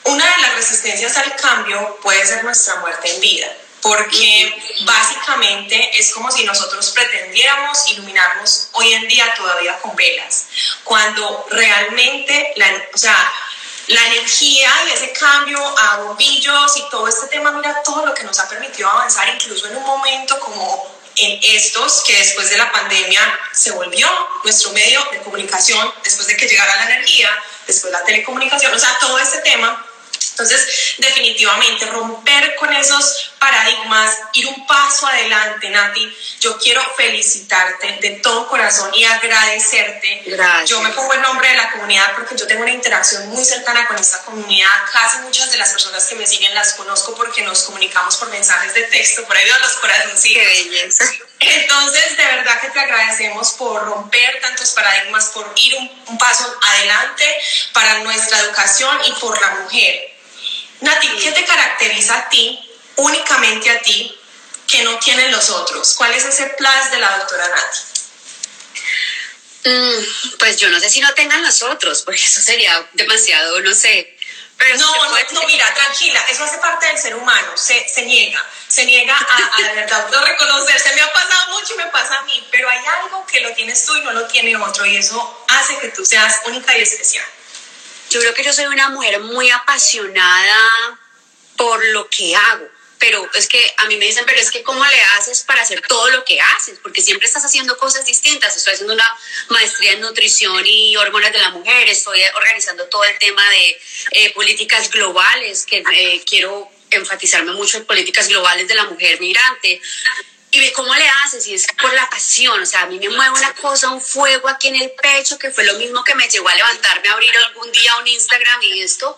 [0.05, 3.47] una de las resistencias al cambio puede ser nuestra muerte en vida,
[3.83, 10.47] porque básicamente es como si nosotros pretendiéramos iluminarnos hoy en día todavía con velas,
[10.85, 13.33] cuando realmente la, o sea,
[13.89, 18.25] la energía y ese cambio a bombillos y todo este tema, mira todo lo que
[18.25, 22.71] nos ha permitido avanzar, incluso en un momento como en estos que después de la
[22.71, 23.21] pandemia
[23.53, 24.09] se volvió
[24.45, 27.29] nuestro medio de comunicación, después de que llegara la energía,
[27.67, 29.85] después la telecomunicación, o sea, todo este tema
[30.39, 36.17] entonces, definitivamente, romper con esos paradigmas, ir un paso adelante, Nati.
[36.39, 40.23] Yo quiero felicitarte de todo corazón y agradecerte.
[40.27, 40.71] Gracias.
[40.71, 43.89] Yo me pongo el nombre de la comunidad porque yo tengo una interacción muy cercana
[43.89, 44.71] con esta comunidad.
[44.93, 48.75] Casi muchas de las personas que me siguen las conozco porque nos comunicamos por mensajes
[48.75, 50.41] de texto, por ahí veo los corazoncitos.
[50.41, 51.05] Qué belleza.
[51.41, 56.57] Entonces, de verdad que te agradecemos por romper tantos paradigmas, por ir un, un paso
[56.63, 57.25] adelante
[57.73, 60.08] para nuestra educación y por la mujer.
[60.81, 62.59] Nati, ¿qué te caracteriza a ti,
[62.97, 64.17] únicamente a ti,
[64.67, 65.95] que no tienen los otros?
[65.95, 67.79] ¿Cuál es ese plus de la doctora Nati?
[69.65, 73.75] Mm, pues yo no sé si no tengan los otros, porque eso sería demasiado, no
[73.75, 74.17] sé.
[74.57, 78.45] Pero no, no, no, mira, tranquila, eso hace parte del ser humano, se, se niega,
[78.67, 80.95] se niega a, a la verdad no reconocerse.
[80.95, 83.85] Me ha pasado mucho y me pasa a mí, pero hay algo que lo tienes
[83.85, 87.25] tú y no lo tiene otro, y eso hace que tú seas única y especial.
[88.11, 90.99] Yo creo que yo soy una mujer muy apasionada
[91.57, 92.69] por lo que hago.
[92.99, 95.81] Pero es que a mí me dicen, pero es que ¿cómo le haces para hacer
[95.87, 96.81] todo lo que haces?
[96.83, 98.57] Porque siempre estás haciendo cosas distintas.
[98.57, 99.19] Estoy haciendo una
[99.51, 103.81] maestría en nutrición y hormonas de la mujer, estoy organizando todo el tema de
[104.13, 109.81] eh, políticas globales, que eh, quiero enfatizarme mucho en políticas globales de la mujer migrante
[110.51, 113.09] y ve cómo le haces y es por la pasión, o sea, a mí me
[113.11, 116.29] mueve una cosa, un fuego aquí en el pecho, que fue lo mismo que me
[116.29, 119.17] llevó a levantarme a abrir algún día un Instagram y esto,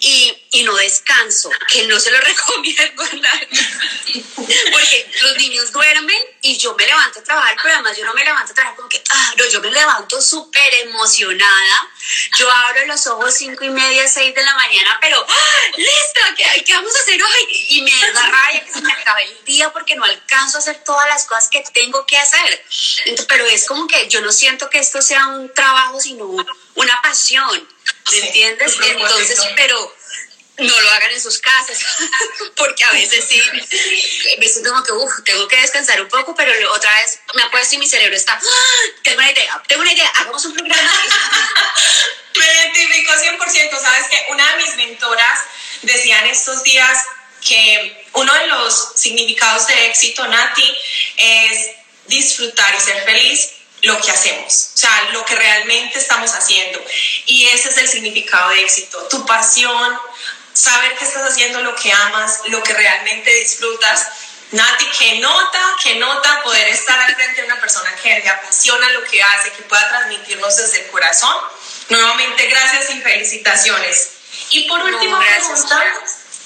[0.00, 3.04] y, y no descanso, que no se lo recomiendo
[4.72, 8.24] porque los niños duermen y yo me levanto a trabajar, pero además yo no me
[8.24, 11.90] levanto a trabajar como que, ah, no, yo me levanto súper emocionada,
[12.36, 16.72] yo abro los ojos cinco y media, seis de la mañana, pero, ¡ah, ¿qué, ¿qué
[16.74, 17.66] vamos a hacer hoy?
[17.70, 20.82] Y me da rabia que se me acabe el día porque no alcanzo a hacer
[20.84, 22.64] todas las cosas que tengo que hacer.
[23.28, 26.26] Pero es como que yo no siento que esto sea un trabajo, sino
[26.78, 27.68] una pasión,
[28.10, 28.76] ¿me Sí, entiendes?
[28.82, 29.96] Entonces, pero
[30.58, 31.78] no lo hagan en sus casas,
[32.56, 33.40] porque a veces sí,
[34.38, 37.76] me siento como que, uff, tengo que descansar un poco, pero otra vez me apuesto
[37.76, 40.92] y mi cerebro está, "Ah, tengo una idea, tengo una idea, hagamos un programa.
[42.38, 43.80] Me identifico 100%.
[43.80, 45.40] Sabes que una de mis mentoras
[45.82, 46.96] decía en estos días
[47.44, 50.76] que uno de los significados de éxito, Nati,
[51.16, 51.70] es
[52.06, 53.48] disfrutar y ser feliz
[53.88, 56.80] lo que hacemos, o sea, lo que realmente estamos haciendo.
[57.26, 59.98] Y ese es el significado de éxito, tu pasión,
[60.52, 64.06] saber que estás haciendo lo que amas, lo que realmente disfrutas.
[64.50, 68.88] Nati, que nota, que nota poder estar al frente de una persona que le apasiona
[68.90, 71.36] lo que hace, que pueda transmitirnos desde el corazón.
[71.90, 74.10] Nuevamente, gracias y felicitaciones.
[74.50, 75.66] Y por última gracias.
[75.66, 75.84] pregunta,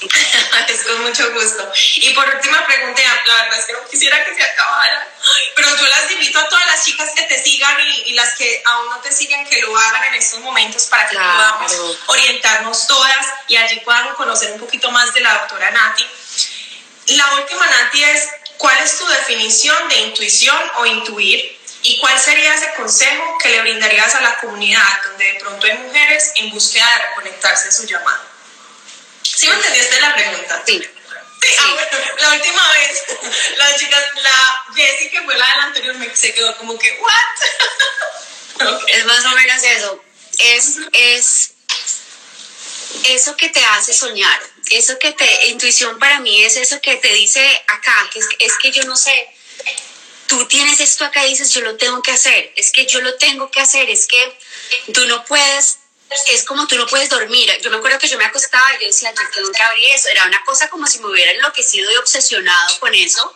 [0.69, 1.73] es con mucho gusto.
[1.97, 5.09] Y por última pregunta, la verdad es que no quisiera que se acabara,
[5.55, 8.63] pero yo las invito a todas las chicas que te sigan y, y las que
[8.67, 11.57] aún no te siguen, que lo hagan en estos momentos para que Claro.
[11.59, 16.07] podamos orientarnos todas y allí puedan conocer un poquito más de la doctora Nati.
[17.09, 18.29] La última, Nati, es
[18.63, 21.59] ¿Cuál es tu definición de intuición o intuir?
[21.83, 25.79] ¿Y cuál sería ese consejo que le brindarías a la comunidad donde de pronto hay
[25.79, 28.23] mujeres en búsqueda de reconectarse a su llamado?
[29.35, 30.63] ¿Sí me entendiste la pregunta?
[30.67, 30.83] Sí.
[31.43, 33.03] Sí, ah, bueno, la última vez,
[33.57, 38.69] las chicas, la Jessie que fue la del anterior, me se quedó como que, ¿what?
[38.89, 40.05] Es más o menos eso.
[40.39, 41.53] Es, es
[43.05, 44.41] eso que te hace soñar,
[44.71, 48.53] eso que te, intuición para mí es eso que te dice acá, que es, es
[48.59, 49.29] que yo no sé,
[50.29, 53.17] tú tienes esto acá y dices, yo lo tengo que hacer, es que yo lo
[53.17, 54.39] tengo que hacer, es que
[54.93, 55.79] tú no puedes
[56.29, 57.51] es como tú no puedes dormir.
[57.63, 60.09] Yo me acuerdo que yo me acostaba y yo decía, yo que abrir eso.
[60.09, 63.33] Era una cosa como si me hubiera enloquecido y obsesionado con eso.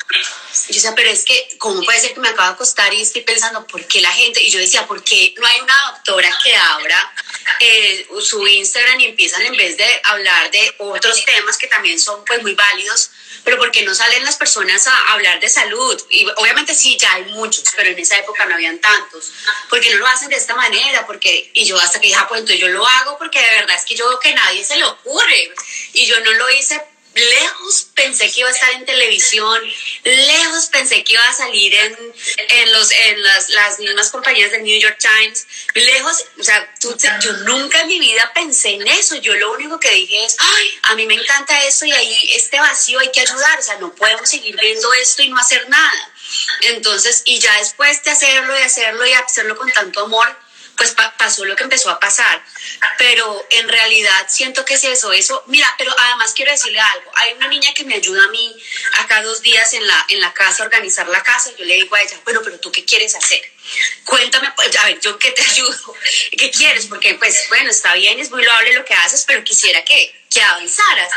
[0.69, 3.03] Y yo decía, pero es que, ¿cómo puede ser que me acabo de acostar y
[3.03, 4.43] estoy pensando, ¿por qué la gente?
[4.43, 7.15] Y yo decía, ¿por qué no hay una doctora que abra
[7.61, 12.25] eh, su Instagram y empiezan en vez de hablar de otros temas que también son
[12.25, 13.11] pues muy válidos?
[13.47, 16.03] pero ¿por qué no salen las personas a hablar de salud?
[16.11, 19.31] Y obviamente sí, ya hay muchos, pero en esa época no habían tantos.
[19.71, 21.07] ¿Por qué no lo hacen de esta manera?
[21.07, 23.77] Porque, y yo hasta que dije, ah, pues entonces yo lo hago porque de verdad
[23.77, 25.55] es que yo veo que nadie se le ocurre.
[25.93, 26.83] Y yo no lo hice
[27.17, 29.61] lejos pensé que iba a estar en televisión,
[30.05, 32.15] lejos pensé que iba a salir en,
[32.49, 36.75] en, los, en las, las mismas compañías del New York Times, lejos, o sea,
[37.21, 40.79] yo nunca en mi vida pensé en eso, yo lo único que dije es, ay,
[40.83, 43.95] a mí me encanta esto y ahí este vacío hay que ayudar, o sea, no
[43.95, 46.13] podemos seguir viendo esto y no hacer nada.
[46.63, 50.46] Entonces, y ya después de hacerlo y hacerlo y hacerlo con tanto amor,
[50.77, 52.43] pues pasó lo que empezó a pasar.
[52.99, 57.33] Pero en realidad siento que es eso, eso, mira, pero además quiero decirle algo, hay
[57.35, 58.55] una niña que me ayuda a mí
[58.99, 61.95] acá dos días en la, en la casa, a organizar la casa, yo le digo
[61.95, 63.41] a ella, bueno, pero tú qué quieres hacer?
[64.05, 65.95] Cuéntame, pues, a ver, yo qué te ayudo,
[66.37, 66.87] ¿qué quieres?
[66.87, 70.43] Porque pues bueno, está bien, es muy loable lo que haces, pero quisiera que, que
[70.43, 71.11] avanzaras.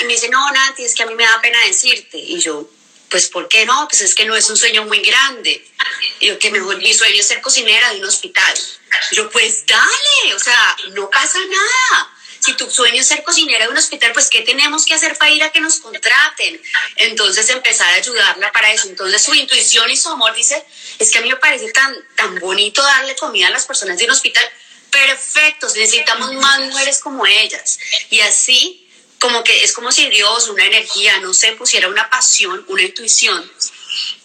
[0.00, 2.18] Y me dice, no, Nati, es que a mí me da pena decirte.
[2.18, 2.68] Y yo,
[3.12, 3.86] pues ¿por qué no?
[3.88, 5.64] Pues es que no es un sueño muy grande.
[6.20, 8.54] Yo que mejor mi sueño es ser cocinera de un hospital.
[9.12, 12.10] Yo pues dale, o sea, no pasa nada.
[12.40, 15.30] Si tu sueño es ser cocinera de un hospital, pues ¿qué tenemos que hacer para
[15.30, 16.60] ir a que nos contraten?
[16.96, 18.88] Entonces empezar a ayudarla para eso.
[18.88, 20.64] Entonces su intuición y su amor dice,
[20.98, 24.06] es que a mí me parece tan, tan bonito darle comida a las personas de
[24.06, 24.44] un hospital.
[24.90, 27.78] Perfectos, necesitamos más mujeres como ellas.
[28.10, 28.90] Y así
[29.20, 33.52] como que es como si Dios, una energía, no sé, pusiera una pasión, una intuición,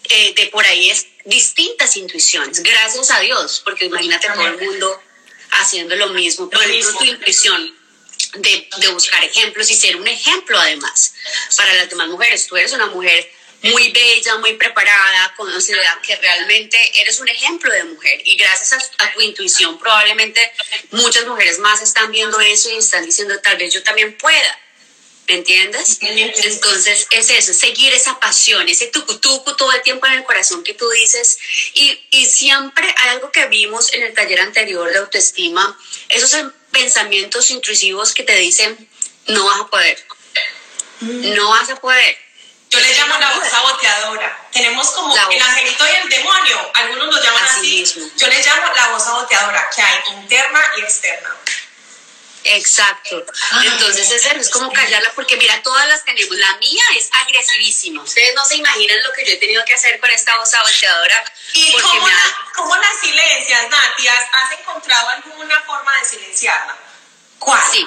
[0.08, 5.02] eh, de por ahí es distintas intuiciones, gracias a Dios, porque imagínate todo el mundo
[5.50, 7.76] haciendo lo mismo, por ejemplo, tu intuición
[8.34, 11.14] de, de buscar ejemplos y ser un ejemplo además
[11.56, 12.46] para las demás mujeres.
[12.46, 13.30] Tú eres una mujer
[13.62, 19.04] muy bella, muy preparada, conocida, que realmente eres un ejemplo de mujer y gracias a,
[19.04, 20.40] a, tu intuición probablemente
[20.92, 24.58] muchas mujeres más están viendo eso y están diciendo tal vez yo también pueda.
[25.28, 25.98] ¿Me entiendes?
[26.00, 30.72] Entonces es eso, seguir esa pasión, ese tucutucu todo el tiempo en el corazón que
[30.72, 31.38] tú dices.
[31.74, 36.34] Y, y siempre hay algo que vimos en el taller anterior de autoestima, esos
[36.70, 38.88] pensamientos intrusivos que te dicen,
[39.26, 40.06] no vas a poder,
[41.00, 41.34] mm.
[41.34, 42.16] no vas a poder.
[42.70, 44.48] Yo le llamo la voz saboteadora.
[44.52, 47.82] Tenemos como el angelito y el demonio, algunos lo llaman así.
[47.82, 48.12] así.
[48.16, 51.36] Yo le llamo la voz saboteadora, que hay interna y externa.
[52.44, 53.24] Exacto.
[53.64, 56.36] Entonces ese es como callarla porque mira, todas las tenemos.
[56.36, 58.02] La mía es agresivísima.
[58.02, 61.24] Ustedes no se imaginan lo que yo he tenido que hacer con esta voz saboteadora.
[61.54, 64.08] ¿Y cómo, la, la silencias, Nati?
[64.08, 66.76] ¿Has, encontrado alguna forma de silenciarla?
[67.38, 67.62] ¿Cuál?
[67.72, 67.86] Sí.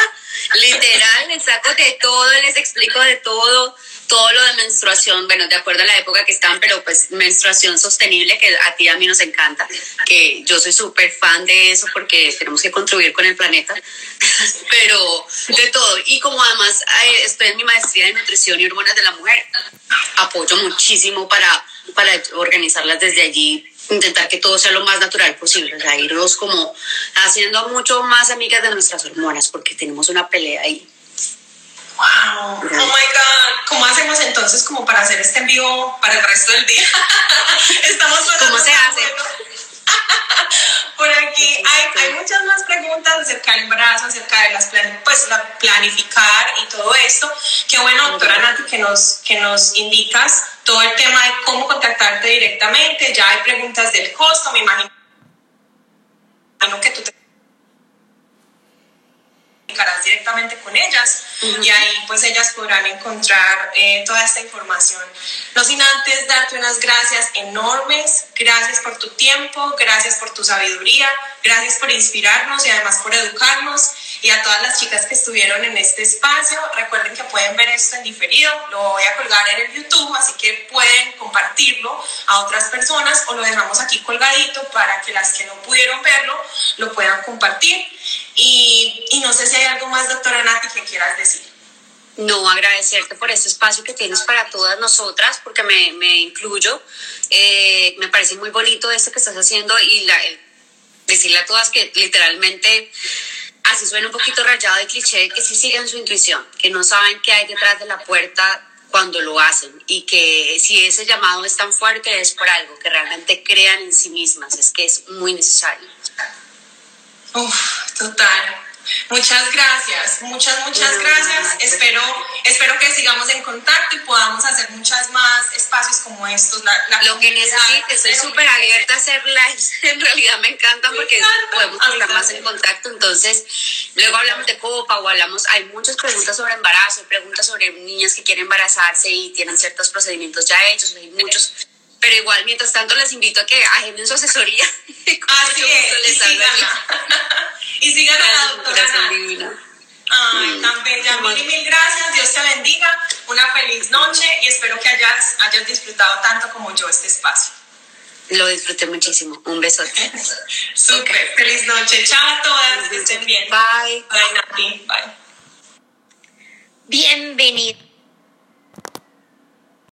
[0.55, 3.77] Literal, les saco de todo, les explico de todo
[4.07, 7.77] todo lo de menstruación, bueno, de acuerdo a la época que están, pero pues menstruación
[7.77, 9.67] sostenible, que a ti y a mí nos encanta,
[10.05, 13.75] que yo soy súper fan de eso porque tenemos que contribuir con el planeta,
[14.69, 15.97] pero de todo.
[16.05, 16.83] Y como además
[17.23, 19.45] estoy en mi maestría de nutrición y hormonas de la mujer,
[20.17, 25.73] apoyo muchísimo para, para organizarlas desde allí intentar que todo sea lo más natural posible,
[25.73, 26.75] o sea, irnos como
[27.15, 30.85] haciendo mucho más amigas de nuestras hormonas, porque tenemos una pelea ahí
[31.97, 36.23] Wow, oh my God, ¿cómo hacemos entonces como para hacer este en vivo para el
[36.23, 36.87] resto del día?
[37.83, 39.01] Estamos ¿Cómo se hace?
[40.97, 44.69] Por aquí hay, hay, muchas más preguntas acerca del embarazo, acerca de las
[45.03, 47.31] pues, la planificar y todo esto.
[47.67, 52.27] Qué bueno, doctora Nati, que nos, que nos indicas todo el tema de cómo contactarte
[52.27, 53.11] directamente.
[53.13, 54.91] Ya hay preguntas del costo, me imagino
[56.81, 57.13] que tú te
[59.67, 61.23] comunicarás directamente con ellas
[61.61, 65.03] y ahí pues ellas podrán encontrar eh, toda esta información.
[65.55, 71.09] No sin antes darte unas gracias enormes, gracias por tu tiempo, gracias por tu sabiduría,
[71.43, 73.91] gracias por inspirarnos y además por educarnos
[74.21, 76.59] y a todas las chicas que estuvieron en este espacio.
[76.75, 80.31] Recuerden que pueden ver esto en diferido, lo voy a colgar en el YouTube, así
[80.39, 85.45] que pueden compartirlo a otras personas o lo dejamos aquí colgadito para que las que
[85.45, 86.41] no pudieron verlo
[86.77, 87.85] lo puedan compartir.
[88.37, 91.41] Y, no sé si hay algo más, doctora Nati, que quieras decir.
[92.17, 96.81] No, agradecerte por este espacio que tienes para todas nosotras, porque me, me incluyo.
[97.29, 100.07] Eh, me parece muy bonito esto que estás haciendo y
[101.07, 102.91] decirle a todas que literalmente
[103.63, 107.21] así suena un poquito rayado de cliché, que sí siguen su intuición, que no saben
[107.21, 111.57] qué hay detrás de la puerta cuando lo hacen y que si ese llamado es
[111.57, 115.33] tan fuerte es por algo, que realmente crean en sí mismas, es que es muy
[115.33, 115.87] necesario.
[117.33, 118.67] Uf, total.
[119.09, 121.55] Muchas gracias, muchas, muchas gracias.
[121.59, 122.01] Espero,
[122.45, 126.63] espero que sigamos en contacto y podamos hacer muchas más espacios como estos.
[127.03, 129.71] Lo que necesites, estoy súper abierta a hacer lives.
[129.83, 131.21] En realidad me encantan porque
[131.51, 132.89] podemos estar más en contacto.
[132.89, 138.13] Entonces, luego hablamos de copa o hablamos, hay muchas preguntas sobre embarazo, preguntas sobre niñas
[138.13, 141.67] que quieren embarazarse y tienen ciertos procedimientos ya hechos, hay muchos
[141.99, 144.63] pero igual, mientras tanto, les invito a que agenden su asesoría.
[145.27, 146.57] Así es, y sigan,
[147.81, 148.83] y sigan a la doctora
[150.09, 150.61] Ay, mm.
[150.61, 151.17] tan bella.
[151.21, 152.13] Mil y mil gracias.
[152.13, 153.07] Dios te bendiga.
[153.27, 157.53] Una feliz noche y espero que hayas, hayas disfrutado tanto como yo este espacio.
[158.29, 159.41] Lo disfruté muchísimo.
[159.45, 160.11] Un besote.
[160.73, 161.33] Súper.
[161.35, 162.03] Feliz noche.
[162.05, 162.89] Chao a todas.
[162.89, 163.49] Que estén bien.
[163.49, 164.05] Bye.
[164.09, 164.85] Bye, Nati.
[164.85, 165.13] Bye.
[166.87, 167.86] Bienvenido.